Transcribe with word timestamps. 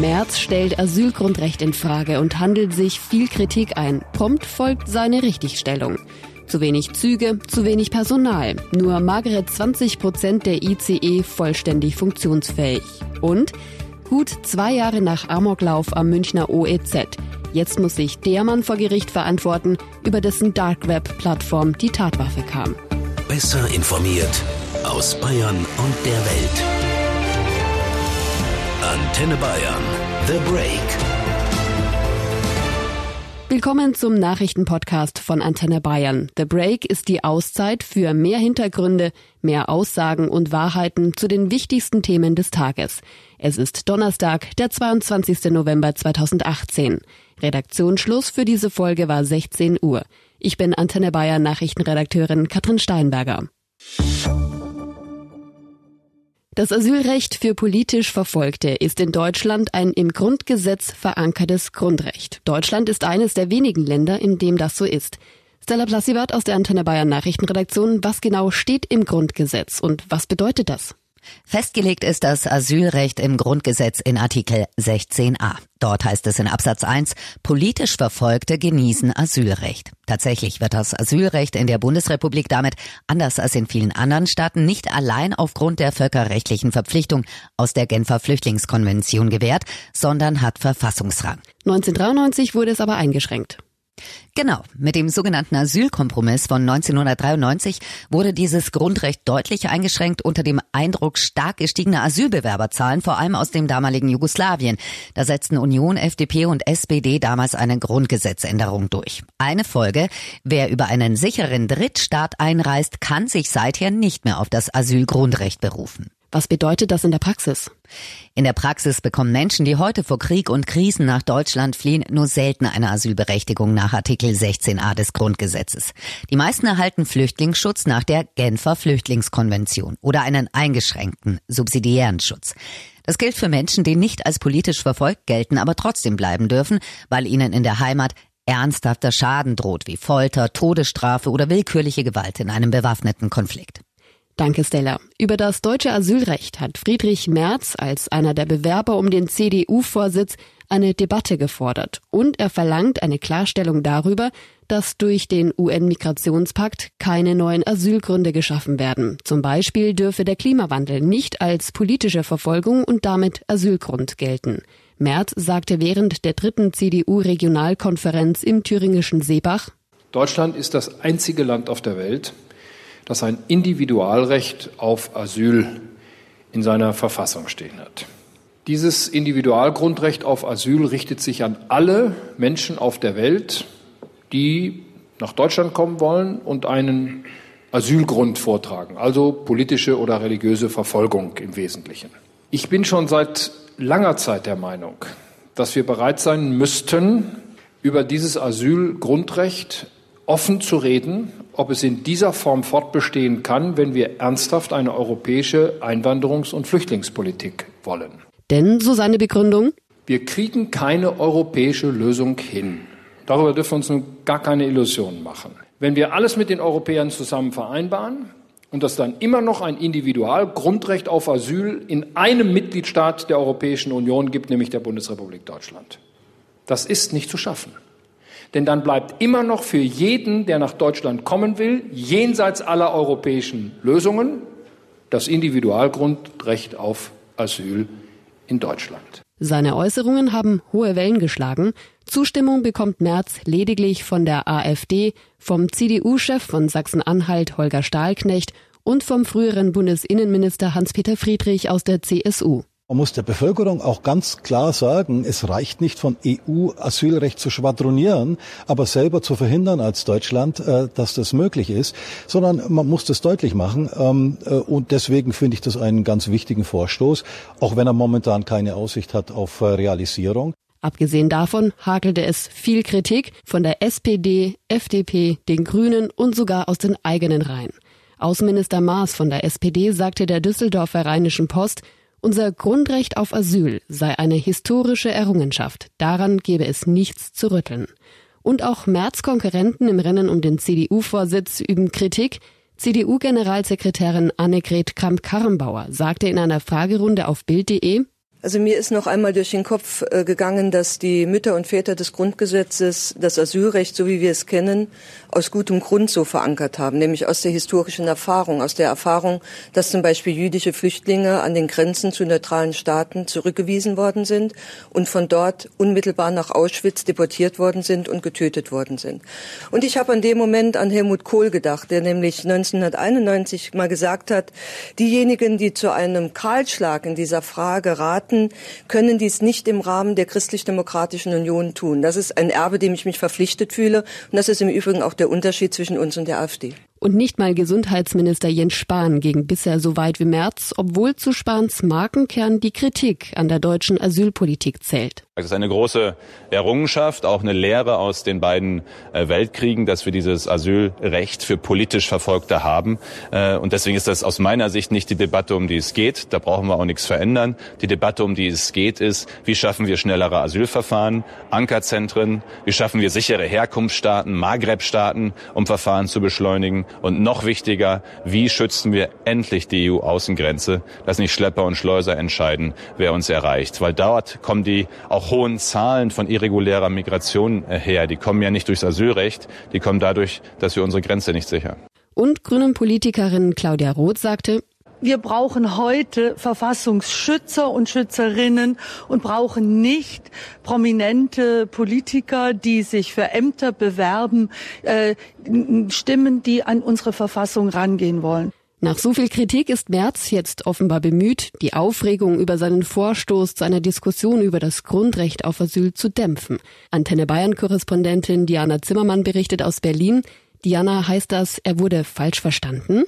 Merz 0.00 0.38
stellt 0.38 0.78
Asylgrundrecht 0.78 1.60
in 1.60 1.72
Frage 1.72 2.20
und 2.20 2.38
handelt 2.38 2.72
sich 2.72 3.00
viel 3.00 3.26
Kritik 3.26 3.76
ein. 3.76 4.04
Prompt 4.12 4.46
folgt 4.46 4.88
seine 4.88 5.22
Richtigstellung. 5.22 5.98
Zu 6.46 6.60
wenig 6.60 6.92
Züge, 6.92 7.38
zu 7.48 7.64
wenig 7.64 7.90
Personal. 7.90 8.56
Nur 8.70 9.00
magere 9.00 9.44
20 9.44 9.98
Prozent 9.98 10.46
der 10.46 10.62
ICE 10.62 11.24
vollständig 11.24 11.96
funktionsfähig. 11.96 12.82
Und 13.20 13.52
gut 14.08 14.30
zwei 14.42 14.72
Jahre 14.72 15.00
nach 15.00 15.28
Amoklauf 15.28 15.96
am 15.96 16.10
Münchner 16.10 16.48
OEZ. 16.48 17.18
Jetzt 17.52 17.80
muss 17.80 17.96
sich 17.96 18.18
der 18.20 18.44
Mann 18.44 18.62
vor 18.62 18.76
Gericht 18.76 19.10
verantworten, 19.10 19.78
über 20.04 20.20
dessen 20.20 20.54
Dark 20.54 20.86
Web 20.86 21.18
Plattform 21.18 21.76
die 21.76 21.90
Tatwaffe 21.90 22.42
kam. 22.42 22.76
Besser 23.26 23.66
informiert 23.74 24.42
aus 24.84 25.18
Bayern 25.20 25.56
und 25.56 25.94
der 26.06 26.24
Welt. 26.24 26.77
Antenne 28.88 29.36
Bayern. 29.36 29.82
The 30.26 30.38
Break. 30.50 30.80
Willkommen 33.50 33.92
zum 33.92 34.14
Nachrichtenpodcast 34.14 35.18
von 35.18 35.42
Antenne 35.42 35.82
Bayern. 35.82 36.30
The 36.38 36.46
Break 36.46 36.86
ist 36.86 37.08
die 37.08 37.22
Auszeit 37.22 37.82
für 37.82 38.14
mehr 38.14 38.38
Hintergründe, 38.38 39.12
mehr 39.42 39.68
Aussagen 39.68 40.30
und 40.30 40.52
Wahrheiten 40.52 41.14
zu 41.14 41.28
den 41.28 41.50
wichtigsten 41.50 42.00
Themen 42.00 42.34
des 42.34 42.50
Tages. 42.50 43.02
Es 43.36 43.58
ist 43.58 43.90
Donnerstag, 43.90 44.56
der 44.56 44.70
22. 44.70 45.50
November 45.50 45.94
2018. 45.94 47.00
Redaktionsschluss 47.42 48.30
für 48.30 48.46
diese 48.46 48.70
Folge 48.70 49.06
war 49.06 49.22
16 49.22 49.76
Uhr. 49.82 50.04
Ich 50.38 50.56
bin 50.56 50.72
Antenne 50.72 51.12
Bayern 51.12 51.42
Nachrichtenredakteurin 51.42 52.48
Katrin 52.48 52.78
Steinberger. 52.78 53.50
Das 56.58 56.72
Asylrecht 56.72 57.36
für 57.36 57.54
politisch 57.54 58.10
Verfolgte 58.10 58.70
ist 58.70 58.98
in 58.98 59.12
Deutschland 59.12 59.74
ein 59.74 59.92
im 59.92 60.08
Grundgesetz 60.08 60.90
verankertes 60.90 61.70
Grundrecht. 61.70 62.40
Deutschland 62.44 62.88
ist 62.88 63.04
eines 63.04 63.32
der 63.32 63.48
wenigen 63.48 63.86
Länder, 63.86 64.20
in 64.20 64.38
dem 64.38 64.58
das 64.58 64.76
so 64.76 64.84
ist. 64.84 65.20
Stella 65.62 65.86
Plassibert 65.86 66.34
aus 66.34 66.42
der 66.42 66.56
Antenne 66.56 66.82
Bayern 66.82 67.08
Nachrichtenredaktion. 67.08 68.02
Was 68.02 68.20
genau 68.20 68.50
steht 68.50 68.86
im 68.92 69.04
Grundgesetz 69.04 69.78
und 69.78 70.02
was 70.08 70.26
bedeutet 70.26 70.68
das? 70.68 70.96
Festgelegt 71.44 72.04
ist 72.04 72.24
das 72.24 72.46
Asylrecht 72.46 73.20
im 73.20 73.36
Grundgesetz 73.36 74.00
in 74.00 74.18
Artikel 74.18 74.66
16a. 74.78 75.56
Dort 75.78 76.04
heißt 76.04 76.26
es 76.26 76.38
in 76.38 76.48
Absatz 76.48 76.84
1, 76.84 77.14
politisch 77.42 77.96
Verfolgte 77.96 78.58
genießen 78.58 79.16
Asylrecht. 79.16 79.92
Tatsächlich 80.06 80.60
wird 80.60 80.74
das 80.74 80.98
Asylrecht 80.98 81.54
in 81.54 81.66
der 81.66 81.78
Bundesrepublik 81.78 82.48
damit, 82.48 82.74
anders 83.06 83.38
als 83.38 83.54
in 83.54 83.66
vielen 83.66 83.92
anderen 83.92 84.26
Staaten, 84.26 84.64
nicht 84.64 84.92
allein 84.92 85.34
aufgrund 85.34 85.78
der 85.78 85.92
völkerrechtlichen 85.92 86.72
Verpflichtung 86.72 87.24
aus 87.56 87.72
der 87.72 87.86
Genfer 87.86 88.20
Flüchtlingskonvention 88.20 89.30
gewährt, 89.30 89.64
sondern 89.92 90.40
hat 90.40 90.58
Verfassungsrang. 90.58 91.38
1993 91.64 92.54
wurde 92.54 92.72
es 92.72 92.80
aber 92.80 92.96
eingeschränkt. 92.96 93.58
Genau, 94.34 94.62
mit 94.76 94.94
dem 94.94 95.08
sogenannten 95.08 95.56
Asylkompromiss 95.56 96.46
von 96.46 96.62
1993 96.62 97.80
wurde 98.10 98.32
dieses 98.32 98.70
Grundrecht 98.70 99.22
deutlich 99.24 99.68
eingeschränkt 99.68 100.22
unter 100.22 100.42
dem 100.42 100.60
Eindruck 100.72 101.18
stark 101.18 101.56
gestiegener 101.56 102.04
Asylbewerberzahlen, 102.04 103.02
vor 103.02 103.18
allem 103.18 103.34
aus 103.34 103.50
dem 103.50 103.66
damaligen 103.66 104.08
Jugoslawien. 104.08 104.76
Da 105.14 105.24
setzten 105.24 105.58
Union, 105.58 105.96
FDP 105.96 106.46
und 106.46 106.66
SPD 106.66 107.18
damals 107.18 107.54
eine 107.54 107.78
Grundgesetzänderung 107.78 108.90
durch. 108.90 109.22
Eine 109.38 109.64
Folge, 109.64 110.08
wer 110.44 110.70
über 110.70 110.86
einen 110.86 111.16
sicheren 111.16 111.66
Drittstaat 111.66 112.38
einreist, 112.38 113.00
kann 113.00 113.26
sich 113.26 113.50
seither 113.50 113.90
nicht 113.90 114.24
mehr 114.24 114.38
auf 114.38 114.48
das 114.48 114.72
Asylgrundrecht 114.72 115.60
berufen. 115.60 116.10
Was 116.30 116.46
bedeutet 116.46 116.90
das 116.90 117.04
in 117.04 117.10
der 117.10 117.18
Praxis? 117.18 117.70
In 118.34 118.44
der 118.44 118.52
Praxis 118.52 119.00
bekommen 119.00 119.32
Menschen, 119.32 119.64
die 119.64 119.76
heute 119.76 120.04
vor 120.04 120.18
Krieg 120.18 120.50
und 120.50 120.66
Krisen 120.66 121.06
nach 121.06 121.22
Deutschland 121.22 121.74
fliehen, 121.74 122.04
nur 122.10 122.26
selten 122.26 122.66
eine 122.66 122.90
Asylberechtigung 122.90 123.72
nach 123.72 123.94
Artikel 123.94 124.32
16a 124.32 124.94
des 124.94 125.14
Grundgesetzes. 125.14 125.92
Die 126.28 126.36
meisten 126.36 126.66
erhalten 126.66 127.06
Flüchtlingsschutz 127.06 127.86
nach 127.86 128.04
der 128.04 128.24
Genfer 128.24 128.76
Flüchtlingskonvention 128.76 129.96
oder 130.02 130.20
einen 130.20 130.50
eingeschränkten 130.52 131.40
subsidiären 131.48 132.20
Schutz. 132.20 132.54
Das 133.04 133.16
gilt 133.16 133.34
für 133.34 133.48
Menschen, 133.48 133.82
die 133.82 133.96
nicht 133.96 134.26
als 134.26 134.38
politisch 134.38 134.82
verfolgt 134.82 135.26
gelten, 135.26 135.56
aber 135.56 135.76
trotzdem 135.76 136.16
bleiben 136.16 136.48
dürfen, 136.48 136.80
weil 137.08 137.26
ihnen 137.26 137.54
in 137.54 137.62
der 137.62 137.78
Heimat 137.78 138.12
ernsthafter 138.44 139.12
Schaden 139.12 139.56
droht, 139.56 139.86
wie 139.86 139.96
Folter, 139.96 140.52
Todesstrafe 140.52 141.30
oder 141.30 141.48
willkürliche 141.48 142.04
Gewalt 142.04 142.38
in 142.38 142.50
einem 142.50 142.70
bewaffneten 142.70 143.30
Konflikt. 143.30 143.80
Danke, 144.38 144.62
Stella. 144.62 145.00
Über 145.18 145.36
das 145.36 145.62
deutsche 145.62 145.92
Asylrecht 145.92 146.60
hat 146.60 146.78
Friedrich 146.78 147.26
Merz 147.26 147.74
als 147.76 148.06
einer 148.06 148.34
der 148.34 148.46
Bewerber 148.46 148.96
um 148.96 149.10
den 149.10 149.26
CDU-Vorsitz 149.26 150.36
eine 150.68 150.94
Debatte 150.94 151.38
gefordert 151.38 152.00
und 152.10 152.38
er 152.38 152.48
verlangt 152.48 153.02
eine 153.02 153.18
Klarstellung 153.18 153.82
darüber, 153.82 154.30
dass 154.68 154.96
durch 154.96 155.26
den 155.26 155.52
UN-Migrationspakt 155.58 156.90
keine 157.00 157.34
neuen 157.34 157.66
Asylgründe 157.66 158.30
geschaffen 158.30 158.78
werden. 158.78 159.18
Zum 159.24 159.42
Beispiel 159.42 159.92
dürfe 159.92 160.24
der 160.24 160.36
Klimawandel 160.36 161.00
nicht 161.00 161.40
als 161.40 161.72
politische 161.72 162.22
Verfolgung 162.22 162.84
und 162.84 163.06
damit 163.06 163.42
Asylgrund 163.48 164.18
gelten. 164.18 164.62
Merz 164.98 165.32
sagte 165.34 165.80
während 165.80 166.24
der 166.24 166.34
dritten 166.34 166.72
CDU-Regionalkonferenz 166.72 168.44
im 168.44 168.62
thüringischen 168.62 169.20
Seebach, 169.20 169.70
Deutschland 170.12 170.56
ist 170.56 170.74
das 170.74 171.00
einzige 171.00 171.42
Land 171.42 171.68
auf 171.68 171.82
der 171.82 171.96
Welt, 171.96 172.32
das 173.08 173.22
ein 173.22 173.38
Individualrecht 173.48 174.68
auf 174.76 175.16
Asyl 175.16 175.80
in 176.52 176.62
seiner 176.62 176.92
Verfassung 176.92 177.48
stehen 177.48 177.80
hat. 177.80 178.04
Dieses 178.66 179.08
Individualgrundrecht 179.08 180.24
auf 180.24 180.46
Asyl 180.46 180.84
richtet 180.84 181.22
sich 181.22 181.42
an 181.42 181.56
alle 181.68 182.14
Menschen 182.36 182.78
auf 182.78 182.98
der 183.00 183.16
Welt, 183.16 183.64
die 184.30 184.84
nach 185.20 185.32
Deutschland 185.32 185.72
kommen 185.72 186.00
wollen 186.00 186.36
und 186.36 186.66
einen 186.66 187.24
Asylgrund 187.72 188.38
vortragen, 188.38 188.98
also 188.98 189.32
politische 189.32 189.98
oder 189.98 190.20
religiöse 190.20 190.68
Verfolgung 190.68 191.38
im 191.38 191.56
Wesentlichen. 191.56 192.10
Ich 192.50 192.68
bin 192.68 192.84
schon 192.84 193.08
seit 193.08 193.52
langer 193.78 194.18
Zeit 194.18 194.44
der 194.44 194.56
Meinung, 194.56 194.96
dass 195.54 195.74
wir 195.74 195.86
bereit 195.86 196.20
sein 196.20 196.52
müssten, 196.58 197.24
über 197.80 198.04
dieses 198.04 198.36
Asylgrundrecht 198.36 199.86
offen 200.28 200.60
zu 200.60 200.76
reden, 200.76 201.32
ob 201.54 201.70
es 201.70 201.82
in 201.82 202.04
dieser 202.04 202.32
Form 202.32 202.62
fortbestehen 202.62 203.42
kann, 203.42 203.76
wenn 203.76 203.94
wir 203.94 204.20
ernsthaft 204.20 204.72
eine 204.72 204.94
europäische 204.94 205.78
Einwanderungs- 205.80 206.52
und 206.52 206.66
Flüchtlingspolitik 206.66 207.66
wollen. 207.82 208.10
Denn, 208.50 208.80
so 208.80 208.92
seine 208.94 209.18
Begründung, 209.18 209.72
wir 210.06 210.24
kriegen 210.24 210.70
keine 210.70 211.18
europäische 211.18 211.90
Lösung 211.90 212.38
hin. 212.38 212.80
Darüber 213.26 213.52
dürfen 213.52 213.72
wir 213.72 213.76
uns 213.76 213.88
nun 213.88 214.04
gar 214.24 214.42
keine 214.42 214.66
Illusionen 214.66 215.22
machen. 215.22 215.52
Wenn 215.80 215.96
wir 215.96 216.12
alles 216.12 216.36
mit 216.36 216.50
den 216.50 216.60
Europäern 216.60 217.10
zusammen 217.10 217.52
vereinbaren 217.52 218.30
und 218.70 218.82
es 218.84 218.96
dann 218.96 219.14
immer 219.20 219.40
noch 219.40 219.60
ein 219.60 219.78
Individualgrundrecht 219.78 221.08
auf 221.08 221.28
Asyl 221.28 221.82
in 221.88 222.16
einem 222.16 222.52
Mitgliedstaat 222.52 223.30
der 223.30 223.38
Europäischen 223.38 223.92
Union 223.92 224.30
gibt, 224.30 224.50
nämlich 224.50 224.70
der 224.70 224.80
Bundesrepublik 224.80 225.46
Deutschland. 225.46 225.98
Das 226.66 226.84
ist 226.84 227.12
nicht 227.12 227.30
zu 227.30 227.36
schaffen. 227.36 227.72
Denn 228.54 228.64
dann 228.64 228.82
bleibt 228.82 229.20
immer 229.22 229.42
noch 229.42 229.62
für 229.62 229.78
jeden, 229.78 230.46
der 230.46 230.58
nach 230.58 230.72
Deutschland 230.72 231.24
kommen 231.24 231.58
will, 231.58 231.82
jenseits 231.92 232.62
aller 232.62 232.92
europäischen 232.94 233.72
Lösungen, 233.82 234.42
das 235.10 235.28
Individualgrundrecht 235.28 236.76
auf 236.76 237.10
Asyl 237.36 237.88
in 238.46 238.58
Deutschland. 238.58 239.22
Seine 239.40 239.76
Äußerungen 239.76 240.32
haben 240.32 240.62
hohe 240.72 240.96
Wellen 240.96 241.18
geschlagen. 241.18 241.72
Zustimmung 242.04 242.62
bekommt 242.62 243.00
Merz 243.00 243.40
lediglich 243.44 244.02
von 244.02 244.24
der 244.24 244.48
AfD, 244.48 245.12
vom 245.38 245.70
CDU-Chef 245.70 246.42
von 246.42 246.68
Sachsen-Anhalt 246.68 247.56
Holger 247.56 247.82
Stahlknecht 247.82 248.52
und 248.82 249.04
vom 249.04 249.24
früheren 249.24 249.72
Bundesinnenminister 249.72 250.74
Hans-Peter 250.74 251.16
Friedrich 251.16 251.70
aus 251.70 251.84
der 251.84 252.02
CSU. 252.02 252.62
Man 252.90 252.96
muss 252.96 253.12
der 253.12 253.22
Bevölkerung 253.22 253.82
auch 253.82 254.02
ganz 254.02 254.38
klar 254.38 254.72
sagen, 254.72 255.26
es 255.26 255.46
reicht 255.46 255.82
nicht 255.82 255.98
von 255.98 256.16
EU-Asylrecht 256.24 257.38
zu 257.38 257.50
schwadronieren, 257.50 258.38
aber 258.66 258.86
selber 258.86 259.20
zu 259.20 259.36
verhindern 259.36 259.78
als 259.80 260.06
Deutschland, 260.06 260.60
äh, 260.60 260.88
dass 260.94 261.12
das 261.12 261.34
möglich 261.34 261.68
ist, 261.68 261.94
sondern 262.26 262.62
man 262.72 262.88
muss 262.88 263.04
das 263.04 263.20
deutlich 263.20 263.54
machen. 263.54 263.90
Ähm, 263.94 264.38
äh, 264.46 264.54
und 264.54 264.90
deswegen 264.90 265.34
finde 265.34 265.56
ich 265.56 265.60
das 265.60 265.76
einen 265.76 266.02
ganz 266.02 266.28
wichtigen 266.28 266.64
Vorstoß, 266.64 267.24
auch 267.60 267.76
wenn 267.76 267.86
er 267.86 267.92
momentan 267.92 268.46
keine 268.46 268.74
Aussicht 268.74 269.12
hat 269.12 269.32
auf 269.32 269.60
äh, 269.60 269.66
Realisierung. 269.66 270.54
Abgesehen 270.80 271.28
davon 271.28 271.74
hakelte 271.84 272.24
es 272.24 272.48
viel 272.48 272.82
Kritik 272.84 273.32
von 273.44 273.62
der 273.64 273.82
SPD, 273.82 274.54
FDP, 274.68 275.36
den 275.46 275.64
Grünen 275.64 276.08
und 276.10 276.34
sogar 276.34 276.70
aus 276.70 276.78
den 276.78 276.96
eigenen 277.02 277.42
Reihen. 277.42 277.72
Außenminister 278.18 278.80
Maas 278.80 279.14
von 279.14 279.28
der 279.28 279.44
SPD 279.44 279.90
sagte 279.90 280.24
der 280.24 280.40
Düsseldorfer 280.40 281.04
Rheinischen 281.04 281.48
Post, 281.48 281.82
unser 282.20 282.52
Grundrecht 282.52 283.16
auf 283.16 283.34
Asyl 283.34 283.80
sei 283.88 284.18
eine 284.18 284.34
historische 284.34 285.10
Errungenschaft. 285.10 285.88
Daran 285.98 286.38
gebe 286.38 286.66
es 286.66 286.86
nichts 286.86 287.32
zu 287.32 287.50
rütteln. 287.50 287.86
Und 288.42 288.62
auch 288.62 288.86
Merz-Konkurrenten 288.86 289.88
im 289.88 290.00
Rennen 290.00 290.28
um 290.28 290.40
den 290.40 290.58
CDU-Vorsitz 290.58 291.60
üben 291.60 291.92
Kritik. 291.92 292.40
CDU-Generalsekretärin 292.76 294.32
Annegret 294.36 294.96
Kramp-Karrenbauer 294.96 295.86
sagte 295.90 296.28
in 296.28 296.38
einer 296.38 296.60
Fragerunde 296.60 297.28
auf 297.28 297.44
Bild.de, 297.44 298.04
Also 298.40 298.60
mir 298.60 298.78
ist 298.78 298.92
noch 298.92 299.08
einmal 299.08 299.32
durch 299.32 299.50
den 299.50 299.64
Kopf 299.64 300.04
äh, 300.12 300.22
gegangen, 300.22 300.70
dass 300.70 301.00
die 301.00 301.26
Mütter 301.26 301.56
und 301.56 301.66
Väter 301.66 301.96
des 301.96 302.12
Grundgesetzes 302.12 303.16
das 303.18 303.36
Asylrecht, 303.36 303.96
so 303.96 304.06
wie 304.06 304.20
wir 304.20 304.30
es 304.30 304.46
kennen, 304.46 304.86
aus 305.32 305.50
gutem 305.50 305.80
Grund 305.80 306.08
so 306.08 306.24
verankert 306.24 306.78
haben, 306.78 306.98
nämlich 306.98 307.26
aus 307.26 307.42
der 307.42 307.50
historischen 307.50 308.06
Erfahrung, 308.06 308.62
aus 308.62 308.76
der 308.76 308.86
Erfahrung, 308.86 309.40
dass 309.72 309.90
zum 309.90 310.02
Beispiel 310.02 310.34
jüdische 310.34 310.72
Flüchtlinge 310.72 311.40
an 311.40 311.54
den 311.54 311.66
Grenzen 311.66 312.12
zu 312.12 312.24
neutralen 312.24 312.74
Staaten 312.74 313.26
zurückgewiesen 313.26 313.96
worden 313.96 314.24
sind 314.24 314.52
und 314.90 315.08
von 315.08 315.26
dort 315.26 315.68
unmittelbar 315.76 316.30
nach 316.30 316.52
Auschwitz 316.52 317.02
deportiert 317.04 317.58
worden 317.58 317.82
sind 317.82 318.08
und 318.08 318.22
getötet 318.22 318.70
worden 318.70 318.98
sind. 318.98 319.20
Und 319.72 319.82
ich 319.82 319.98
habe 319.98 320.12
an 320.12 320.22
dem 320.22 320.38
Moment 320.38 320.76
an 320.76 320.90
Helmut 320.90 321.24
Kohl 321.24 321.50
gedacht, 321.50 321.90
der 321.90 322.02
nämlich 322.02 322.44
1991 322.44 323.74
mal 323.74 323.88
gesagt 323.88 324.30
hat, 324.30 324.52
diejenigen, 325.00 325.58
die 325.58 325.74
zu 325.74 325.90
einem 325.92 326.34
Kahlschlag 326.34 327.04
in 327.04 327.16
dieser 327.16 327.42
Frage 327.42 327.98
raten, 327.98 328.27
können 328.88 329.18
dies 329.18 329.42
nicht 329.42 329.68
im 329.68 329.80
Rahmen 329.80 330.14
der 330.14 330.26
christlich-demokratischen 330.26 331.34
Union 331.34 331.74
tun. 331.74 332.02
Das 332.02 332.16
ist 332.16 332.38
ein 332.38 332.50
Erbe, 332.50 332.78
dem 332.78 332.94
ich 332.94 333.04
mich 333.04 333.18
verpflichtet 333.18 333.72
fühle. 333.72 334.04
Und 334.30 334.36
das 334.36 334.48
ist 334.48 334.60
im 334.62 334.68
Übrigen 334.68 335.02
auch 335.02 335.14
der 335.14 335.30
Unterschied 335.30 335.74
zwischen 335.74 335.98
uns 335.98 336.16
und 336.16 336.28
der 336.28 336.40
AfD. 336.40 336.74
Und 337.00 337.14
nicht 337.14 337.38
mal 337.38 337.54
Gesundheitsminister 337.54 338.48
Jens 338.48 338.74
Spahn 338.74 339.20
ging 339.20 339.46
bisher 339.46 339.78
so 339.78 339.96
weit 339.96 340.18
wie 340.18 340.24
Merz, 340.24 340.74
obwohl 340.76 341.14
zu 341.14 341.32
Spahns 341.32 341.82
Markenkern 341.82 342.58
die 342.60 342.72
Kritik 342.72 343.32
an 343.36 343.48
der 343.48 343.60
deutschen 343.60 344.00
Asylpolitik 344.00 344.82
zählt. 344.82 345.24
Es 345.38 345.44
ist 345.44 345.52
eine 345.52 345.68
große 345.68 346.16
Errungenschaft, 346.50 347.24
auch 347.24 347.42
eine 347.42 347.52
Lehre 347.52 347.98
aus 347.98 348.24
den 348.24 348.40
beiden 348.40 348.82
äh, 349.12 349.28
Weltkriegen, 349.28 349.86
dass 349.86 350.04
wir 350.04 350.10
dieses 350.10 350.48
Asylrecht 350.48 351.44
für 351.44 351.56
politisch 351.56 352.08
Verfolgte 352.08 352.64
haben. 352.64 352.98
Äh, 353.30 353.54
und 353.56 353.72
deswegen 353.72 353.96
ist 353.96 354.08
das 354.08 354.24
aus 354.24 354.40
meiner 354.40 354.68
Sicht 354.68 354.90
nicht 354.90 355.10
die 355.10 355.14
Debatte, 355.14 355.54
um 355.54 355.68
die 355.68 355.76
es 355.76 355.94
geht. 355.94 356.32
Da 356.32 356.40
brauchen 356.40 356.66
wir 356.66 356.74
auch 356.74 356.84
nichts 356.84 357.06
verändern. 357.06 357.54
Die 357.80 357.86
Debatte, 357.86 358.24
um 358.24 358.34
die 358.34 358.48
es 358.48 358.72
geht, 358.72 359.00
ist, 359.00 359.28
wie 359.44 359.54
schaffen 359.54 359.86
wir 359.86 359.96
schnellere 359.96 360.40
Asylverfahren, 360.40 361.22
Ankerzentren, 361.50 362.42
wie 362.64 362.72
schaffen 362.72 363.00
wir 363.00 363.10
sichere 363.10 363.44
Herkunftsstaaten, 363.44 364.34
Maghreb-Staaten, 364.34 365.34
um 365.54 365.66
Verfahren 365.66 366.08
zu 366.08 366.20
beschleunigen. 366.20 366.84
Und 367.00 367.20
noch 367.20 367.44
wichtiger, 367.44 368.02
wie 368.24 368.48
schützen 368.48 368.92
wir 368.92 369.10
endlich 369.24 369.68
die 369.68 369.88
EU-Außengrenze, 369.88 370.82
dass 371.06 371.18
nicht 371.18 371.32
Schlepper 371.32 371.64
und 371.64 371.76
Schleuser 371.76 372.16
entscheiden, 372.18 372.74
wer 372.96 373.12
uns 373.12 373.28
erreicht. 373.28 373.80
Weil 373.80 373.94
dort 373.94 374.42
kommen 374.42 374.64
die 374.64 374.88
auch 375.08 375.27
hohen 375.30 375.58
Zahlen 375.58 376.10
von 376.10 376.28
irregulärer 376.28 376.90
Migration 376.90 377.64
äh, 377.68 377.78
her. 377.78 378.06
Die 378.06 378.16
kommen 378.16 378.42
ja 378.42 378.50
nicht 378.50 378.68
durchs 378.68 378.84
Asylrecht, 378.84 379.48
die 379.72 379.80
kommen 379.80 380.00
dadurch, 380.00 380.40
dass 380.58 380.76
wir 380.76 380.84
unsere 380.84 381.02
Grenze 381.02 381.32
nicht 381.32 381.48
sichern. 381.48 381.76
Und 382.14 382.42
grünen 382.42 382.74
Politikerin 382.74 383.54
Claudia 383.54 383.92
Roth 383.92 384.18
sagte, 384.18 384.62
wir 385.00 385.18
brauchen 385.18 385.76
heute 385.76 386.34
Verfassungsschützer 386.36 387.70
und 387.70 387.88
Schützerinnen 387.88 388.78
und 389.06 389.22
brauchen 389.22 389.80
nicht 389.80 390.24
prominente 390.64 391.68
Politiker, 391.68 392.52
die 392.52 392.82
sich 392.82 393.14
für 393.14 393.30
Ämter 393.30 393.70
bewerben, 393.70 394.50
äh, 394.82 395.14
Stimmen, 395.88 396.42
die 396.42 396.64
an 396.64 396.80
unsere 396.82 397.12
Verfassung 397.12 397.68
rangehen 397.68 398.22
wollen. 398.22 398.52
Nach 398.80 398.96
so 398.96 399.12
viel 399.12 399.28
Kritik 399.28 399.70
ist 399.70 399.88
Merz 399.88 400.30
jetzt 400.30 400.66
offenbar 400.66 401.00
bemüht, 401.00 401.50
die 401.62 401.72
Aufregung 401.74 402.38
über 402.38 402.58
seinen 402.58 402.84
Vorstoß 402.84 403.56
zu 403.56 403.64
einer 403.64 403.80
Diskussion 403.80 404.40
über 404.40 404.60
das 404.60 404.84
Grundrecht 404.84 405.44
auf 405.44 405.60
Asyl 405.60 405.94
zu 405.94 406.08
dämpfen. 406.08 406.58
Antenne 406.92 407.26
Bayern-Korrespondentin 407.26 408.46
Diana 408.46 408.80
Zimmermann 408.80 409.24
berichtet 409.24 409.62
aus 409.62 409.80
Berlin. 409.80 410.22
Diana, 410.64 411.08
heißt 411.08 411.32
das, 411.32 411.58
er 411.58 411.80
wurde 411.80 412.04
falsch 412.04 412.40
verstanden? 412.40 413.02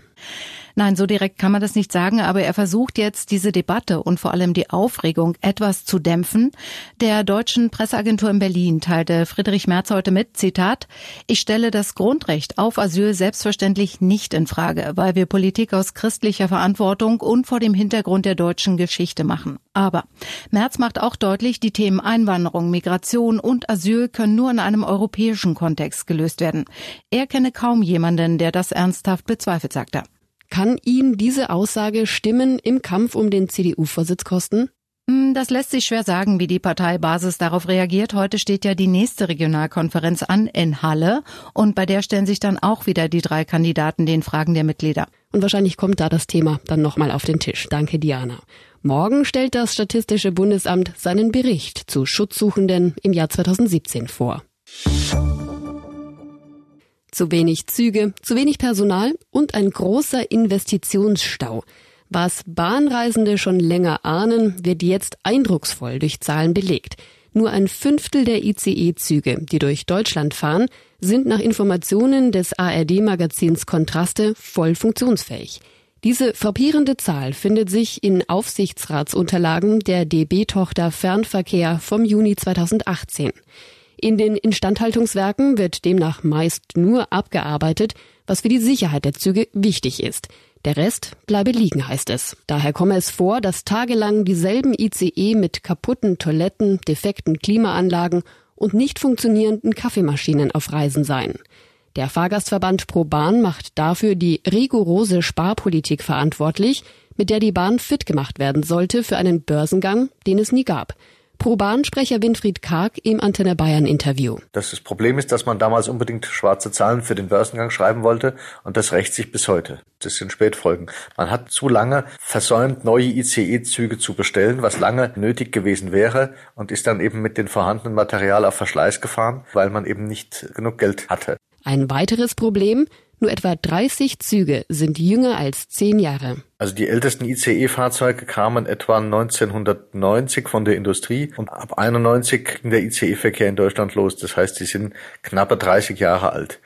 Nein, 0.75 0.97
so 0.97 1.07
direkt 1.07 1.39
kann 1.39 1.53
man 1.53 1.61
das 1.61 1.75
nicht 1.75 1.93
sagen, 1.93 2.21
aber 2.21 2.43
er 2.43 2.55
versucht 2.55 2.99
jetzt 2.99 3.31
diese 3.31 3.53
Debatte 3.53 4.03
und 4.03 4.21
vor 4.21 4.33
allem 4.33 4.55
die 4.55 4.71
Aufregung 4.71 5.37
etwas 5.41 5.85
zu 5.85 5.99
dämpfen. 5.99 6.53
Der 7.01 7.25
deutschen 7.25 7.71
Presseagentur 7.71 8.31
in 8.31 8.39
Berlin 8.39 8.81
teilte 8.81 9.27
Friedrich 9.27 9.67
Merz 9.67 9.91
heute 9.91 10.11
mit, 10.11 10.37
Zitat, 10.37 10.87
ich 11.27 11.41
stelle 11.41 11.71
das 11.71 11.95
Grundrecht 11.95 12.59
auf 12.59 12.79
Asyl 12.79 13.15
selbstverständlich 13.15 14.01
nicht 14.01 14.35
in 14.35 14.47
Frage, 14.47 14.93
weil 14.95 15.15
wir 15.15 15.27
Politik 15.27 15.73
aus 15.73 15.95
christlicher 15.95 16.49
Verantwortung 16.49 17.21
und 17.21 17.47
vor 17.47 17.61
dem 17.61 17.75
Hintergrund 17.75 18.25
der 18.25 18.35
deutschen 18.35 18.77
Geschichte 18.77 19.25
machen. 19.25 19.59
Aber 19.73 20.05
Merz 20.51 20.79
macht 20.79 21.01
auch 21.01 21.17
deutlich, 21.17 21.61
die 21.61 21.73
Themen 21.73 22.01
Einwanderung, 22.01 22.71
Migration 22.71 23.39
und 23.39 23.71
Asyl 23.71 24.09
können 24.09 24.35
nur 24.35 24.51
in 24.51 24.59
einem 24.59 24.85
europäischen 24.85 25.55
Kontext 25.55 26.07
gelöst 26.07 26.41
werden. 26.41 26.65
Er 27.11 27.27
kenne 27.27 27.53
kaum 27.53 27.83
jemanden, 27.83 28.39
der 28.39 28.53
das 28.53 28.73
ernsthaft 28.73 29.27
bezweifelt, 29.27 29.73
sagt 29.73 29.95
er. 29.95 30.05
Kann 30.51 30.79
ihn 30.85 31.17
diese 31.17 31.51
Aussage 31.51 32.07
Stimmen 32.07 32.59
im 32.59 32.83
Kampf 32.83 33.15
um 33.15 33.31
den 33.31 33.49
CDU-Vorsitz 33.49 34.25
kosten? 34.25 34.69
Hm, 35.09 35.33
das 35.33 35.51
lässt 35.51 35.71
sich 35.71 35.87
schwer 35.87 36.05
sagen, 36.05 36.41
wie 36.41 36.47
die 36.47 36.59
Parteibasis 36.59 37.39
darauf 37.39 37.69
reagiert. 37.69 38.15
Heute 38.15 38.39
steht 38.39 38.65
ja 38.65 38.75
die 38.75 38.89
nächste 38.89 39.29
Regionalkonferenz 39.29 40.25
an 40.25 40.49
in 40.49 40.83
Halle 40.83 41.23
und 41.55 41.75
bei 41.75 41.87
der 41.87 42.03
stellen 42.03 42.27
sich 42.27 42.41
dann 42.41 42.59
auch 42.59 42.87
wieder 42.87 43.09
die 43.09 43.23
drei 43.23 43.45
Kandidaten 43.45 44.07
den 44.07 44.23
Fragen 44.23 44.55
der 44.55 44.65
Mitglieder. 44.65 45.07
Und 45.33 45.43
wahrscheinlich 45.43 45.77
kommt 45.77 46.01
da 46.01 46.09
das 46.09 46.27
Thema 46.27 46.61
dann 46.67 46.83
nochmal 46.83 47.13
auf 47.13 47.25
den 47.25 47.39
Tisch. 47.39 47.69
Danke, 47.71 47.99
Diana. 47.99 48.41
Morgen 48.83 49.25
stellt 49.25 49.55
das 49.55 49.73
Statistische 49.73 50.33
Bundesamt 50.33 50.93
seinen 50.97 51.33
Bericht 51.33 51.91
zu 51.91 52.07
Schutzsuchenden 52.07 52.95
im 53.03 53.13
Jahr 53.13 53.29
2017 53.29 54.09
vor. 54.09 54.43
Zu 57.11 57.31
wenig 57.31 57.67
Züge, 57.67 58.15
zu 58.23 58.37
wenig 58.37 58.59
Personal 58.59 59.15
und 59.31 59.55
ein 59.55 59.71
großer 59.71 60.31
Investitionsstau. 60.31 61.65
Was 62.09 62.43
Bahnreisende 62.47 63.39
schon 63.39 63.61
länger 63.61 64.05
ahnen, 64.05 64.65
wird 64.65 64.83
jetzt 64.83 65.19
eindrucksvoll 65.23 65.99
durch 65.99 66.21
Zahlen 66.21 66.55
belegt. 66.55 66.97
Nur 67.33 67.51
ein 67.51 67.69
Fünftel 67.69 68.25
der 68.25 68.43
ICE-Züge, 68.43 69.39
die 69.41 69.61
durch 69.61 69.87
Deutschland 69.87 70.35
fahren, 70.35 70.67
sind 71.01 71.27
nach 71.27 71.39
Informationen 71.39 72.33
des 72.33 72.59
ARD-Magazins 72.59 73.67
Kontraste 73.67 74.35
voll 74.35 74.75
funktionsfähig. 74.75 75.61
Diese 76.03 76.35
frappierende 76.35 76.97
Zahl 76.97 77.35
findet 77.35 77.71
sich 77.71 78.03
in 78.03 78.29
Aufsichtsratsunterlagen 78.29 79.81
der 79.81 80.07
DB-Tochter 80.07 80.91
Fernverkehr 80.91 81.79
vom 81.79 82.05
Juni 82.05 82.37
2018. 82.37 83.33
In 84.01 84.17
den 84.17 84.35
Instandhaltungswerken 84.35 85.59
wird 85.59 85.85
demnach 85.85 86.23
meist 86.23 86.75
nur 86.75 87.13
abgearbeitet, 87.13 87.93
was 88.27 88.41
für 88.41 88.49
die 88.49 88.59
Sicherheit 88.59 89.05
der 89.05 89.13
Züge 89.13 89.49
wichtig 89.53 90.03
ist. 90.03 90.29
Der 90.65 90.79
Rest 90.79 91.19
bleibe 91.27 91.51
liegen, 91.51 91.87
heißt 91.87 92.09
es. 92.09 92.35
Daher 92.47 92.73
komme 92.73 92.97
es 92.97 93.11
vor, 93.11 93.43
dass 93.43 93.65
tagelang 93.65 94.25
dieselben 94.25 94.73
ICE 94.73 95.35
mit 95.35 95.63
kaputten 95.63 96.17
Toiletten, 96.17 96.81
defekten 96.89 97.39
Klimaanlagen 97.41 98.23
und 98.55 98.73
nicht 98.73 98.99
funktionierenden 98.99 99.75
Kaffeemaschinen 99.75 100.51
auf 100.51 100.73
Reisen 100.73 101.05
seien. 101.05 101.35
Der 101.97 102.09
Fahrgastverband 102.09 102.87
ProBahn 102.87 103.43
macht 103.43 103.79
dafür 103.79 104.15
die 104.15 104.41
rigorose 104.51 105.21
Sparpolitik 105.21 106.03
verantwortlich, 106.03 106.85
mit 107.17 107.29
der 107.29 107.41
die 107.41 107.53
Bahn 107.53 107.79
fit 107.79 108.07
gemacht 108.07 108.39
werden 108.39 108.63
sollte 108.63 109.03
für 109.03 109.19
einen 109.19 109.43
Börsengang, 109.43 110.09
den 110.27 110.39
es 110.39 110.53
nie 110.53 110.65
gab. 110.65 110.95
Pro-Bahn-Sprecher 111.41 112.21
Winfried 112.23 112.61
Karg 112.61 112.99
im 113.03 113.19
Antenne 113.19 113.57
Bayern 113.57 113.87
Interview. 113.87 114.37
Das, 114.53 114.73
das 114.73 114.81
Problem 114.81 115.19
ist, 115.19 115.33
dass 115.33 115.47
man 115.47 115.59
damals 115.59 115.89
unbedingt 115.89 116.27
schwarze 116.27 116.71
Zahlen 116.71 117.01
für 117.01 117.15
den 117.15 117.29
Börsengang 117.29 117.71
schreiben 117.71 118.03
wollte 118.03 118.37
und 118.63 118.77
das 118.77 118.93
rächt 118.93 119.15
sich 119.15 119.33
bis 119.33 119.49
heute. 119.49 119.81
Das 120.01 120.17
sind 120.17 120.33
Spätfolgen. 120.33 120.91
Man 121.17 121.31
hat 121.31 121.51
zu 121.51 121.71
lange 121.71 122.05
versäumt, 122.21 122.85
neue 122.85 123.07
ICE-Züge 123.07 123.97
zu 123.97 124.13
bestellen, 124.13 124.61
was 124.61 124.81
lange 124.81 125.15
nötig 125.17 125.51
gewesen 125.51 125.93
wäre 125.93 126.35
und 126.57 126.71
ist 126.71 126.87
dann 126.87 127.01
eben 127.01 127.23
mit 127.23 127.39
dem 127.39 127.49
vorhandenen 127.49 127.95
Material 127.95 128.45
auf 128.45 128.57
Verschleiß 128.57 129.01
gefahren, 129.01 129.47
weil 129.55 129.71
man 129.71 129.87
eben 129.87 130.05
nicht 130.05 130.47
genug 130.55 130.77
Geld 130.77 131.09
hatte. 131.09 131.39
Ein 131.65 131.89
weiteres 131.89 132.35
Problem, 132.35 132.87
nur 133.21 133.31
etwa 133.31 133.55
30 133.55 134.19
Züge 134.19 134.65
sind 134.69 134.99
jünger 134.99 135.37
als 135.37 135.69
zehn 135.69 135.99
Jahre. 135.99 136.43
Also 136.59 136.75
die 136.75 136.89
ältesten 136.89 137.25
ICE-Fahrzeuge 137.25 138.27
kamen 138.27 138.67
etwa 138.67 138.99
1990 138.99 140.49
von 140.49 140.65
der 140.65 140.77
Industrie 140.77 141.33
und 141.37 141.49
ab 141.49 141.79
91 141.79 142.63
ging 142.63 142.71
der 142.71 142.83
ICE-Verkehr 142.83 143.49
in 143.49 143.57
Deutschland 143.57 143.95
los. 143.95 144.17
Das 144.17 144.37
heißt, 144.37 144.57
sie 144.57 144.67
sind 144.67 144.95
knappe 145.23 145.57
30 145.57 145.99
Jahre 145.99 146.33
alt 146.33 146.61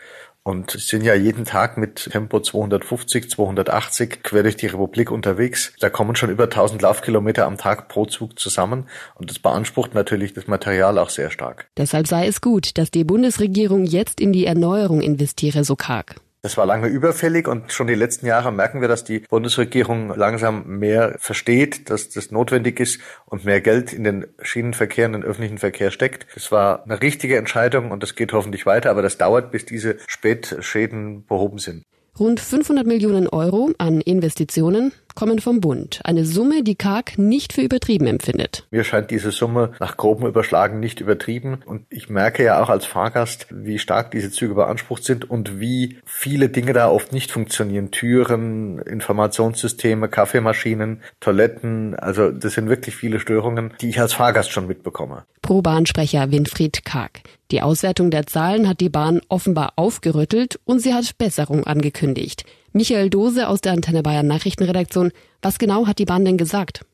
und 0.45 0.73
sind 0.73 1.03
ja 1.03 1.15
jeden 1.15 1.47
Tag 1.47 1.79
mit 1.79 2.11
Tempo 2.13 2.39
250, 2.39 3.31
280 3.31 4.23
quer 4.23 4.43
durch 4.43 4.57
die 4.57 4.67
Republik 4.67 5.11
unterwegs. 5.11 5.73
Da 5.81 5.89
kommen 5.89 6.17
schon 6.17 6.31
über 6.31 6.45
1000 6.45 6.83
Laufkilometer 6.83 7.47
am 7.47 7.57
Tag 7.57 7.89
pro 7.89 8.05
Zug 8.05 8.39
zusammen 8.39 8.87
und 9.15 9.31
das 9.31 9.39
beansprucht 9.39 9.95
natürlich 9.95 10.35
das 10.35 10.47
Material 10.47 10.99
auch 10.99 11.09
sehr 11.09 11.31
stark. 11.31 11.67
Deshalb 11.79 12.07
sei 12.07 12.27
es 12.27 12.43
gut, 12.43 12.77
dass 12.77 12.91
die 12.91 13.05
Bundesregierung 13.05 13.85
jetzt 13.85 14.21
in 14.21 14.33
die 14.33 14.45
Erneuerung 14.45 15.01
investiere, 15.01 15.65
so 15.65 15.77
karg. 15.77 16.17
Das 16.45 16.59
war 16.59 16.67
lange 16.67 16.89
überfällig 16.89 17.49
und 17.49 17.73
schon 17.73 17.87
die 17.87 17.95
letzten 17.95 18.27
Jahre 18.27 18.53
merken 18.53 18.83
wir, 18.83 18.89
dass 18.89 19.03
die 19.03 19.21
Bundesregierung 19.21 20.15
langsam 20.15 20.79
mehr 20.79 21.17
versteht, 21.19 21.89
dass 21.89 22.11
das 22.11 22.31
notwendig 22.33 22.81
ist 22.81 23.01
und 23.25 23.47
mehr 23.47 23.63
Geld 23.63 23.95
in 23.95 24.05
den 24.05 24.27
Schienenverkehr, 24.43 25.07
in 25.07 25.15
den 25.15 25.25
öffentlichen 25.25 25.57
Verkehr 25.57 25.91
steckt. 25.91 26.27
Das 26.35 26.53
war 26.53 26.85
eine 26.85 27.01
richtige 27.01 27.39
Entscheidung 27.39 27.91
und 27.91 28.03
das 28.03 28.15
geht 28.15 28.35
hoffentlich 28.35 28.67
weiter, 28.67 28.91
aber 28.91 29.01
das 29.01 29.17
dauert, 29.17 29.53
bis 29.53 29.65
diese 29.65 29.97
Spätschäden 30.07 31.25
behoben 31.25 31.57
sind. 31.57 31.83
Rund 32.21 32.41
500 32.41 32.87
Millionen 32.87 33.27
Euro 33.27 33.71
an 33.79 34.03
Investitionen, 34.03 34.93
kommen 35.15 35.39
vom 35.39 35.61
Bund. 35.61 36.01
Eine 36.05 36.25
Summe, 36.25 36.63
die 36.63 36.75
Karg 36.75 37.19
nicht 37.19 37.53
für 37.53 37.63
übertrieben 37.63 38.07
empfindet. 38.07 38.67
Mir 38.71 38.85
scheint 38.85 39.11
diese 39.11 39.31
Summe 39.31 39.73
nach 39.81 39.97
grobem 39.97 40.27
Überschlagen 40.27 40.81
nicht 40.81 41.01
übertrieben. 41.01 41.61
Und 41.65 41.87
ich 41.91 42.09
merke 42.09 42.45
ja 42.45 42.63
auch 42.63 42.69
als 42.69 42.87
Fahrgast, 42.87 43.47
wie 43.51 43.79
stark 43.79 44.11
diese 44.11 44.31
Züge 44.31 44.55
beansprucht 44.55 45.05
sind 45.05 45.29
und 45.29 45.61
wie 45.61 45.99
viele 46.05 46.49
Dinge 46.49 46.73
da 46.73 46.91
oft 46.91 47.13
nicht 47.13 47.31
funktionieren. 47.31 47.91
Türen, 47.91 48.79
Informationssysteme, 48.79 50.09
Kaffeemaschinen, 50.09 51.03
Toiletten. 51.21 51.95
Also 51.95 52.31
das 52.31 52.55
sind 52.55 52.69
wirklich 52.69 52.97
viele 52.97 53.21
Störungen, 53.21 53.73
die 53.81 53.91
ich 53.91 54.01
als 54.01 54.15
Fahrgast 54.15 54.51
schon 54.51 54.67
mitbekomme. 54.67 55.25
Pro-Bahnsprecher 55.43 56.31
Winfried 56.31 56.85
Karg. 56.85 57.21
Die 57.51 57.63
Auswertung 57.63 58.11
der 58.11 58.27
Zahlen 58.27 58.69
hat 58.69 58.81
die 58.81 58.89
Bahn 58.89 59.21
offenbar 59.29 59.75
aufgerüttelt 59.77 60.59
und 60.65 60.81
sie 60.81 60.95
hat 60.95 61.19
Besserung 61.19 61.65
angekündigt. 61.65 62.45
Michael 62.77 63.09
Dose 63.09 63.49
aus 63.49 63.61
der 63.61 63.71
Antenne 63.71 64.03
Bayern 64.03 64.27
Nachrichtenredaktion. 64.27 65.13
Was 65.41 65.59
genau 65.59 65.87
hat 65.87 66.01
die 66.01 66.07
Bahn 66.07 66.25
denn 66.25 66.37
gesagt? 66.37 66.85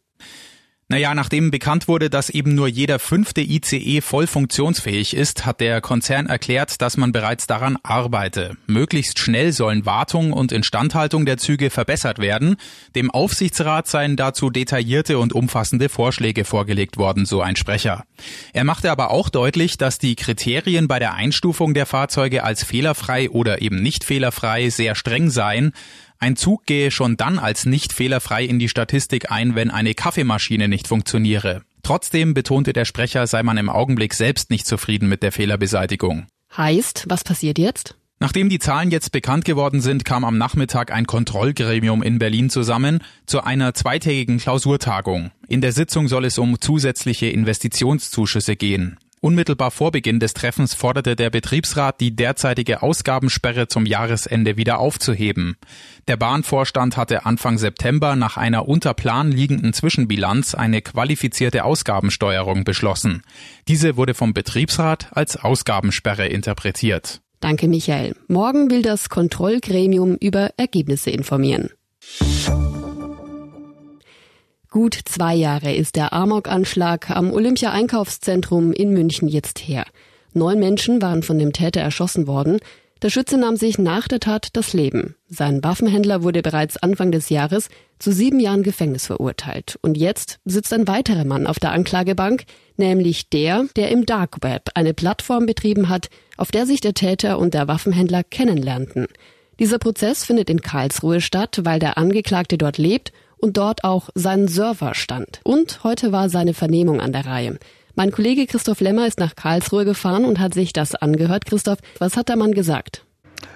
Naja, 0.90 1.14
nachdem 1.14 1.52
bekannt 1.52 1.87
wurde, 1.87 2.11
dass 2.11 2.30
eben 2.30 2.56
nur 2.56 2.66
jeder 2.66 2.99
fünfte 2.99 3.42
ICE 3.42 4.00
voll 4.00 4.26
funktionsfähig 4.26 5.14
ist, 5.14 5.47
hat 5.47 5.61
der 5.61 5.80
Konzern 5.80 6.26
erklärt, 6.26 6.82
dass 6.82 6.97
man 6.97 7.12
bereits 7.12 7.47
daran 7.47 7.78
arbeite. 7.85 8.56
Möglichst 8.66 9.20
schnell 9.20 9.52
sollen 9.52 9.87
Wartung 9.87 10.32
und 10.32 10.50
Instandhaltung 10.50 11.26
der 11.26 11.37
Züge 11.37 11.70
verbessert 11.70 12.18
werden. 12.18 12.56
Dem 12.97 13.09
Aufsichtsrat 13.12 13.87
seien 13.87 14.16
dazu 14.16 14.50
detaillierte 14.50 15.20
und 15.20 15.32
umfassende 15.32 15.88
Vorschläge 15.88 16.44
vorgelegt 16.44 16.97
worden, 16.97 17.25
so 17.25 17.40
ein 17.40 17.54
Sprecher. 17.54 18.02
Er 18.52 18.64
machte 18.64 18.90
aber 18.90 19.12
auch 19.12 19.28
deutlich, 19.28 19.78
dass 19.78 19.99
die 19.99 20.16
Kriterien 20.16 20.88
bei 20.88 20.99
der 20.99 21.14
Einstufung 21.14 21.73
der 21.73 21.87
Fahrzeuge 21.87 22.42
als 22.42 22.64
fehlerfrei 22.64 23.30
oder 23.30 23.62
eben 23.62 23.80
nicht 23.80 24.02
fehlerfrei 24.02 24.70
sehr 24.70 24.97
streng 24.97 25.30
seien. 25.30 25.73
Ein 26.22 26.36
Zug 26.36 26.66
gehe 26.66 26.90
schon 26.90 27.16
dann 27.16 27.38
als 27.38 27.64
nicht 27.64 27.94
fehlerfrei 27.94 28.44
in 28.44 28.58
die 28.58 28.68
Statistik 28.68 29.30
ein, 29.32 29.54
wenn 29.54 29.70
eine 29.70 29.94
Kaffeemaschine 29.94 30.68
nicht 30.68 30.86
funktioniere. 30.86 31.62
Trotzdem 31.82 32.34
betonte 32.34 32.74
der 32.74 32.84
Sprecher, 32.84 33.26
sei 33.26 33.42
man 33.42 33.56
im 33.56 33.70
Augenblick 33.70 34.12
selbst 34.12 34.50
nicht 34.50 34.66
zufrieden 34.66 35.08
mit 35.08 35.22
der 35.22 35.32
Fehlerbeseitigung. 35.32 36.26
Heißt, 36.54 37.06
was 37.08 37.24
passiert 37.24 37.58
jetzt? 37.58 37.96
Nachdem 38.18 38.50
die 38.50 38.58
Zahlen 38.58 38.90
jetzt 38.90 39.12
bekannt 39.12 39.46
geworden 39.46 39.80
sind, 39.80 40.04
kam 40.04 40.26
am 40.26 40.36
Nachmittag 40.36 40.92
ein 40.92 41.06
Kontrollgremium 41.06 42.02
in 42.02 42.18
Berlin 42.18 42.50
zusammen 42.50 43.02
zu 43.24 43.42
einer 43.42 43.72
zweitägigen 43.72 44.36
Klausurtagung. 44.36 45.30
In 45.48 45.62
der 45.62 45.72
Sitzung 45.72 46.06
soll 46.06 46.26
es 46.26 46.36
um 46.36 46.60
zusätzliche 46.60 47.28
Investitionszuschüsse 47.28 48.56
gehen. 48.56 48.98
Unmittelbar 49.22 49.70
vor 49.70 49.92
Beginn 49.92 50.18
des 50.18 50.32
Treffens 50.32 50.72
forderte 50.72 51.14
der 51.14 51.28
Betriebsrat, 51.28 52.00
die 52.00 52.16
derzeitige 52.16 52.82
Ausgabensperre 52.82 53.68
zum 53.68 53.84
Jahresende 53.84 54.56
wieder 54.56 54.78
aufzuheben. 54.78 55.56
Der 56.08 56.16
Bahnvorstand 56.16 56.96
hatte 56.96 57.26
Anfang 57.26 57.58
September 57.58 58.16
nach 58.16 58.38
einer 58.38 58.66
unter 58.66 58.94
Plan 58.94 59.30
liegenden 59.30 59.74
Zwischenbilanz 59.74 60.54
eine 60.54 60.80
qualifizierte 60.80 61.64
Ausgabensteuerung 61.64 62.64
beschlossen. 62.64 63.22
Diese 63.68 63.98
wurde 63.98 64.14
vom 64.14 64.32
Betriebsrat 64.32 65.08
als 65.12 65.36
Ausgabensperre 65.36 66.26
interpretiert. 66.26 67.20
Danke, 67.40 67.68
Michael. 67.68 68.16
Morgen 68.26 68.70
will 68.70 68.80
das 68.80 69.10
Kontrollgremium 69.10 70.16
über 70.16 70.52
Ergebnisse 70.56 71.10
informieren. 71.10 71.68
Gut 74.72 74.96
zwei 75.04 75.34
Jahre 75.34 75.74
ist 75.74 75.96
der 75.96 76.12
Amok-Anschlag 76.12 77.10
am 77.10 77.32
Olympia-Einkaufszentrum 77.32 78.72
in 78.72 78.92
München 78.92 79.26
jetzt 79.26 79.58
her. 79.58 79.84
Neun 80.32 80.60
Menschen 80.60 81.02
waren 81.02 81.24
von 81.24 81.40
dem 81.40 81.52
Täter 81.52 81.80
erschossen 81.80 82.28
worden. 82.28 82.60
Der 83.02 83.10
Schütze 83.10 83.36
nahm 83.36 83.56
sich 83.56 83.78
nach 83.78 84.06
der 84.06 84.20
Tat 84.20 84.50
das 84.52 84.72
Leben. 84.72 85.16
Sein 85.28 85.64
Waffenhändler 85.64 86.22
wurde 86.22 86.40
bereits 86.40 86.76
Anfang 86.76 87.10
des 87.10 87.30
Jahres 87.30 87.68
zu 87.98 88.12
sieben 88.12 88.38
Jahren 88.38 88.62
Gefängnis 88.62 89.06
verurteilt. 89.06 89.76
Und 89.82 89.96
jetzt 89.96 90.38
sitzt 90.44 90.72
ein 90.72 90.86
weiterer 90.86 91.24
Mann 91.24 91.48
auf 91.48 91.58
der 91.58 91.72
Anklagebank, 91.72 92.44
nämlich 92.76 93.28
der, 93.28 93.64
der 93.74 93.90
im 93.90 94.06
Dark 94.06 94.36
Web 94.42 94.70
eine 94.74 94.94
Plattform 94.94 95.46
betrieben 95.46 95.88
hat, 95.88 96.10
auf 96.36 96.52
der 96.52 96.64
sich 96.64 96.80
der 96.80 96.94
Täter 96.94 97.40
und 97.40 97.54
der 97.54 97.66
Waffenhändler 97.66 98.22
kennenlernten. 98.22 99.08
Dieser 99.58 99.78
Prozess 99.78 100.24
findet 100.24 100.48
in 100.48 100.62
Karlsruhe 100.62 101.20
statt, 101.20 101.58
weil 101.64 101.80
der 101.80 101.98
Angeklagte 101.98 102.56
dort 102.56 102.78
lebt 102.78 103.10
und 103.40 103.56
dort 103.56 103.85
auch 103.85 104.11
sein 104.14 104.49
Server 104.49 104.94
stand. 104.94 105.40
Und 105.44 105.85
heute 105.85 106.12
war 106.12 106.28
seine 106.28 106.54
Vernehmung 106.54 107.00
an 107.00 107.12
der 107.12 107.26
Reihe. 107.26 107.59
Mein 107.94 108.12
Kollege 108.12 108.47
Christoph 108.47 108.80
Lemmer 108.80 109.06
ist 109.06 109.18
nach 109.18 109.35
Karlsruhe 109.35 109.85
gefahren 109.85 110.25
und 110.25 110.38
hat 110.38 110.54
sich 110.54 110.73
das 110.73 110.94
angehört. 110.94 111.44
Christoph, 111.44 111.78
was 111.99 112.16
hat 112.16 112.28
der 112.28 112.37
Mann 112.37 112.52
gesagt? 112.52 113.04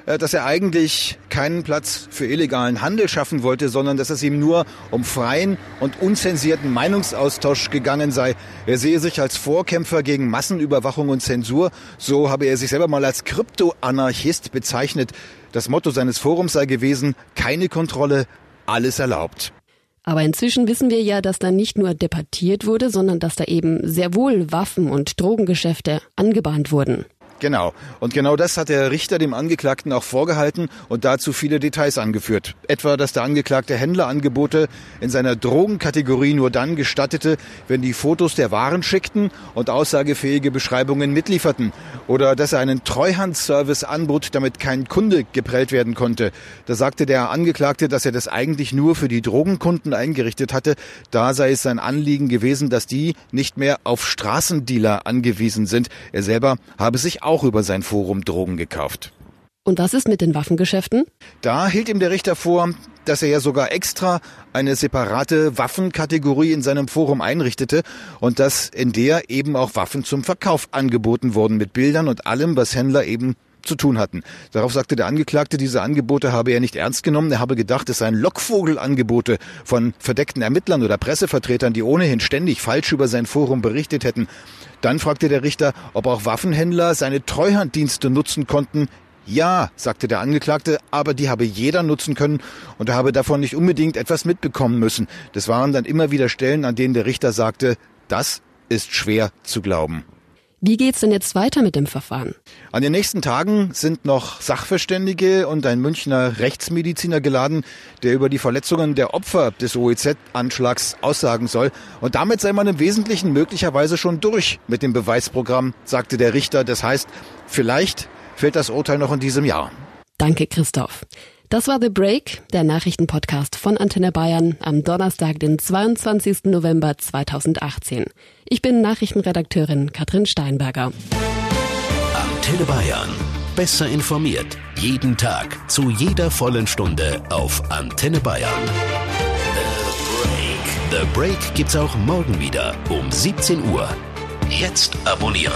Äh, 0.06 0.18
dass 0.18 0.34
er 0.34 0.44
eigentlich 0.44 1.18
keinen 1.30 1.62
Platz 1.62 2.06
für 2.10 2.26
illegalen 2.26 2.82
Handel 2.82 3.08
schaffen 3.08 3.42
wollte, 3.42 3.68
sondern 3.68 3.96
dass 3.96 4.10
es 4.10 4.22
ihm 4.22 4.38
nur 4.38 4.66
um 4.90 5.04
freien 5.04 5.56
und 5.80 6.00
unzensierten 6.00 6.72
Meinungsaustausch 6.72 7.70
gegangen 7.70 8.12
sei. 8.12 8.34
Er 8.66 8.78
sehe 8.78 9.00
sich 9.00 9.20
als 9.20 9.36
Vorkämpfer 9.36 10.02
gegen 10.02 10.28
Massenüberwachung 10.28 11.08
und 11.08 11.20
Zensur. 11.20 11.70
So 11.96 12.28
habe 12.28 12.46
er 12.46 12.56
sich 12.56 12.70
selber 12.70 12.88
mal 12.88 13.04
als 13.04 13.24
Kryptoanarchist 13.24 14.52
bezeichnet. 14.52 15.12
Das 15.52 15.68
Motto 15.68 15.90
seines 15.90 16.18
Forums 16.18 16.52
sei 16.52 16.66
gewesen, 16.66 17.14
keine 17.34 17.68
Kontrolle, 17.68 18.26
alles 18.66 18.98
erlaubt. 18.98 19.52
Aber 20.04 20.22
inzwischen 20.22 20.68
wissen 20.68 20.90
wir 20.90 21.02
ja, 21.02 21.22
dass 21.22 21.38
da 21.38 21.50
nicht 21.50 21.78
nur 21.78 21.94
debattiert 21.94 22.66
wurde, 22.66 22.90
sondern 22.90 23.18
dass 23.18 23.36
da 23.36 23.44
eben 23.44 23.80
sehr 23.82 24.14
wohl 24.14 24.52
Waffen 24.52 24.90
und 24.90 25.18
Drogengeschäfte 25.18 26.00
angebahnt 26.14 26.70
wurden. 26.70 27.06
Genau. 27.40 27.74
Und 28.00 28.14
genau 28.14 28.36
das 28.36 28.56
hat 28.56 28.68
der 28.68 28.90
Richter 28.90 29.18
dem 29.18 29.34
Angeklagten 29.34 29.92
auch 29.92 30.04
vorgehalten 30.04 30.68
und 30.88 31.04
dazu 31.04 31.32
viele 31.32 31.58
Details 31.58 31.98
angeführt. 31.98 32.54
Etwa, 32.68 32.96
dass 32.96 33.12
der 33.12 33.24
Angeklagte 33.24 33.76
Händlerangebote 33.76 34.68
in 35.00 35.10
seiner 35.10 35.34
Drogenkategorie 35.36 36.34
nur 36.34 36.50
dann 36.50 36.76
gestattete, 36.76 37.36
wenn 37.66 37.82
die 37.82 37.92
Fotos 37.92 38.34
der 38.34 38.50
Waren 38.50 38.82
schickten 38.82 39.30
und 39.54 39.68
aussagefähige 39.68 40.50
Beschreibungen 40.50 41.12
mitlieferten. 41.12 41.72
Oder 42.06 42.36
dass 42.36 42.52
er 42.52 42.60
einen 42.60 42.84
Treuhandservice 42.84 43.84
anbot, 43.84 44.28
damit 44.32 44.60
kein 44.60 44.88
Kunde 44.88 45.24
geprellt 45.32 45.72
werden 45.72 45.94
konnte. 45.94 46.30
Da 46.66 46.74
sagte 46.74 47.04
der 47.04 47.30
Angeklagte, 47.30 47.88
dass 47.88 48.06
er 48.06 48.12
das 48.12 48.28
eigentlich 48.28 48.72
nur 48.72 48.94
für 48.94 49.08
die 49.08 49.22
Drogenkunden 49.22 49.92
eingerichtet 49.92 50.52
hatte. 50.52 50.76
Da 51.10 51.34
sei 51.34 51.50
es 51.50 51.62
sein 51.62 51.78
Anliegen 51.78 52.28
gewesen, 52.28 52.70
dass 52.70 52.86
die 52.86 53.14
nicht 53.32 53.56
mehr 53.56 53.80
auf 53.84 54.06
Straßendealer 54.06 55.06
angewiesen 55.06 55.66
sind. 55.66 55.88
Er 56.12 56.22
selber 56.22 56.56
habe 56.78 56.98
sich 56.98 57.23
auch 57.24 57.44
über 57.44 57.62
sein 57.62 57.82
Forum 57.82 58.24
Drogen 58.24 58.56
gekauft. 58.56 59.12
Und 59.66 59.78
was 59.78 59.94
ist 59.94 60.08
mit 60.08 60.20
den 60.20 60.34
Waffengeschäften? 60.34 61.04
Da 61.40 61.68
hielt 61.68 61.88
ihm 61.88 61.98
der 61.98 62.10
Richter 62.10 62.36
vor, 62.36 62.74
dass 63.06 63.22
er 63.22 63.30
ja 63.30 63.40
sogar 63.40 63.72
extra 63.72 64.20
eine 64.52 64.76
separate 64.76 65.56
Waffenkategorie 65.56 66.52
in 66.52 66.60
seinem 66.60 66.86
Forum 66.86 67.22
einrichtete 67.22 67.82
und 68.20 68.38
dass 68.38 68.68
in 68.68 68.92
der 68.92 69.30
eben 69.30 69.56
auch 69.56 69.74
Waffen 69.74 70.04
zum 70.04 70.22
Verkauf 70.22 70.68
angeboten 70.72 71.34
wurden 71.34 71.56
mit 71.56 71.72
Bildern 71.72 72.08
und 72.08 72.26
allem, 72.26 72.58
was 72.58 72.74
Händler 72.74 73.06
eben 73.06 73.36
zu 73.64 73.74
tun 73.74 73.98
hatten. 73.98 74.22
Darauf 74.52 74.72
sagte 74.72 74.96
der 74.96 75.06
Angeklagte, 75.06 75.56
diese 75.56 75.82
Angebote 75.82 76.32
habe 76.32 76.52
er 76.52 76.60
nicht 76.60 76.76
ernst 76.76 77.02
genommen. 77.02 77.32
Er 77.32 77.38
habe 77.40 77.56
gedacht, 77.56 77.88
es 77.88 77.98
seien 77.98 78.14
Lockvogelangebote 78.14 79.38
von 79.64 79.94
verdeckten 79.98 80.42
Ermittlern 80.42 80.82
oder 80.82 80.98
Pressevertretern, 80.98 81.72
die 81.72 81.82
ohnehin 81.82 82.20
ständig 82.20 82.60
falsch 82.60 82.92
über 82.92 83.08
sein 83.08 83.26
Forum 83.26 83.62
berichtet 83.62 84.04
hätten. 84.04 84.28
Dann 84.80 84.98
fragte 84.98 85.28
der 85.28 85.42
Richter, 85.42 85.72
ob 85.94 86.06
auch 86.06 86.24
Waffenhändler 86.24 86.94
seine 86.94 87.24
Treuhanddienste 87.24 88.10
nutzen 88.10 88.46
konnten. 88.46 88.88
Ja, 89.26 89.70
sagte 89.76 90.06
der 90.06 90.20
Angeklagte, 90.20 90.78
aber 90.90 91.14
die 91.14 91.30
habe 91.30 91.44
jeder 91.44 91.82
nutzen 91.82 92.14
können 92.14 92.42
und 92.76 92.90
er 92.90 92.94
habe 92.94 93.12
davon 93.12 93.40
nicht 93.40 93.56
unbedingt 93.56 93.96
etwas 93.96 94.26
mitbekommen 94.26 94.78
müssen. 94.78 95.08
Das 95.32 95.48
waren 95.48 95.72
dann 95.72 95.86
immer 95.86 96.10
wieder 96.10 96.28
Stellen, 96.28 96.66
an 96.66 96.74
denen 96.74 96.92
der 96.92 97.06
Richter 97.06 97.32
sagte, 97.32 97.76
das 98.08 98.42
ist 98.68 98.94
schwer 98.94 99.30
zu 99.42 99.62
glauben. 99.62 100.04
Wie 100.66 100.78
geht's 100.78 101.00
denn 101.00 101.12
jetzt 101.12 101.34
weiter 101.34 101.60
mit 101.60 101.76
dem 101.76 101.84
Verfahren? 101.84 102.34
An 102.72 102.80
den 102.80 102.92
nächsten 102.92 103.20
Tagen 103.20 103.74
sind 103.74 104.06
noch 104.06 104.40
Sachverständige 104.40 105.46
und 105.46 105.66
ein 105.66 105.78
Münchner 105.78 106.38
Rechtsmediziner 106.38 107.20
geladen, 107.20 107.66
der 108.02 108.14
über 108.14 108.30
die 108.30 108.38
Verletzungen 108.38 108.94
der 108.94 109.12
Opfer 109.12 109.50
des 109.50 109.76
OEZ-Anschlags 109.76 110.96
aussagen 111.02 111.48
soll. 111.48 111.70
Und 112.00 112.14
damit 112.14 112.40
sei 112.40 112.54
man 112.54 112.66
im 112.66 112.78
Wesentlichen 112.78 113.34
möglicherweise 113.34 113.98
schon 113.98 114.20
durch 114.20 114.58
mit 114.66 114.82
dem 114.82 114.94
Beweisprogramm, 114.94 115.74
sagte 115.84 116.16
der 116.16 116.32
Richter. 116.32 116.64
Das 116.64 116.82
heißt, 116.82 117.10
vielleicht 117.46 118.08
fällt 118.34 118.56
das 118.56 118.70
Urteil 118.70 118.96
noch 118.96 119.12
in 119.12 119.20
diesem 119.20 119.44
Jahr. 119.44 119.70
Danke, 120.16 120.46
Christoph. 120.46 121.04
Das 121.50 121.68
war 121.68 121.78
The 121.80 121.88
Break, 121.88 122.42
der 122.52 122.64
Nachrichtenpodcast 122.64 123.56
von 123.56 123.76
Antenne 123.76 124.10
Bayern 124.12 124.56
am 124.60 124.82
Donnerstag, 124.82 125.38
den 125.38 125.58
22. 125.58 126.44
November 126.44 126.96
2018. 126.96 128.06
Ich 128.48 128.62
bin 128.62 128.80
Nachrichtenredakteurin 128.80 129.92
Katrin 129.92 130.26
Steinberger. 130.26 130.92
Antenne 132.14 132.64
Bayern. 132.64 133.08
Besser 133.54 133.86
informiert. 133.86 134.58
Jeden 134.76 135.16
Tag. 135.16 135.70
Zu 135.70 135.90
jeder 135.90 136.30
vollen 136.30 136.66
Stunde 136.66 137.22
auf 137.30 137.70
Antenne 137.70 138.20
Bayern. 138.20 138.50
The 140.90 140.98
Break. 140.98 141.00
The 141.02 141.06
Break 141.14 141.54
gibt's 141.54 141.76
auch 141.76 141.94
morgen 141.98 142.40
wieder 142.40 142.74
um 142.88 143.12
17 143.12 143.62
Uhr. 143.70 143.88
Jetzt 144.50 144.96
abonnieren. 145.04 145.52